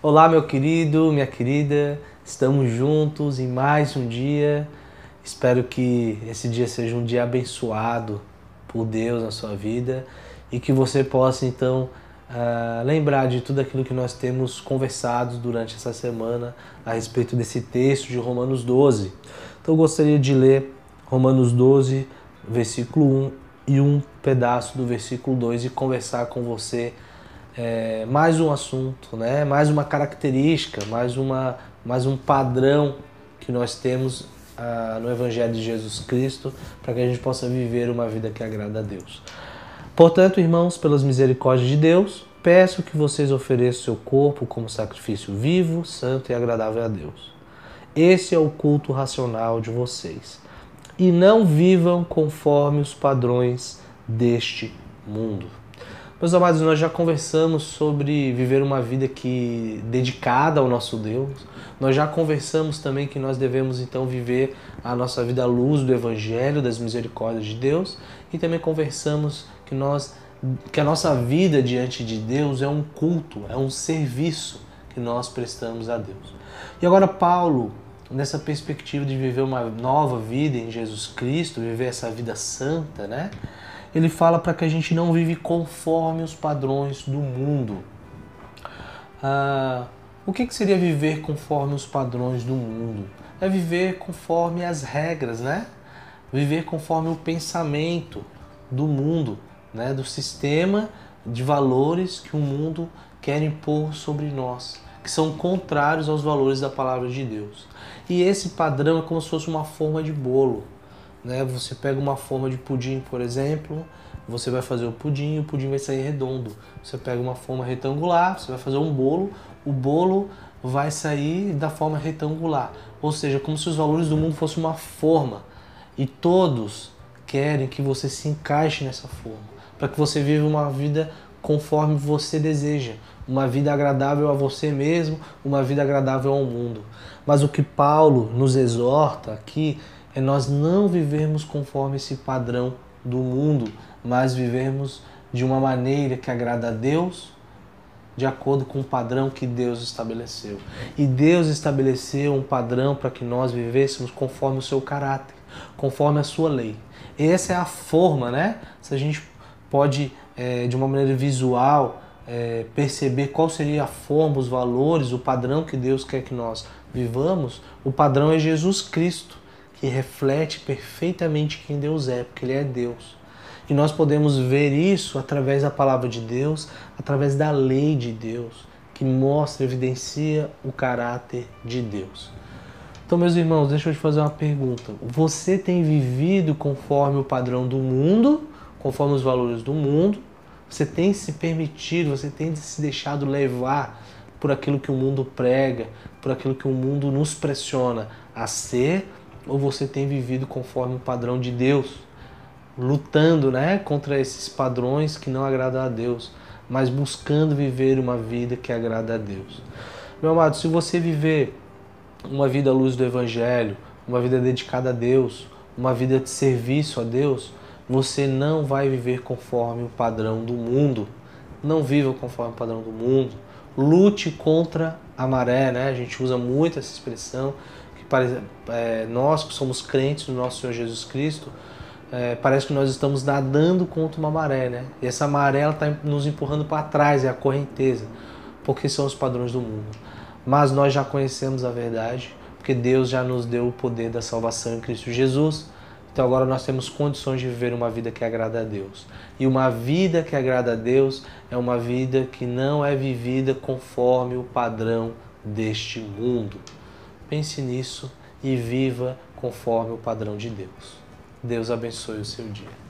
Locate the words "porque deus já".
242.56-243.22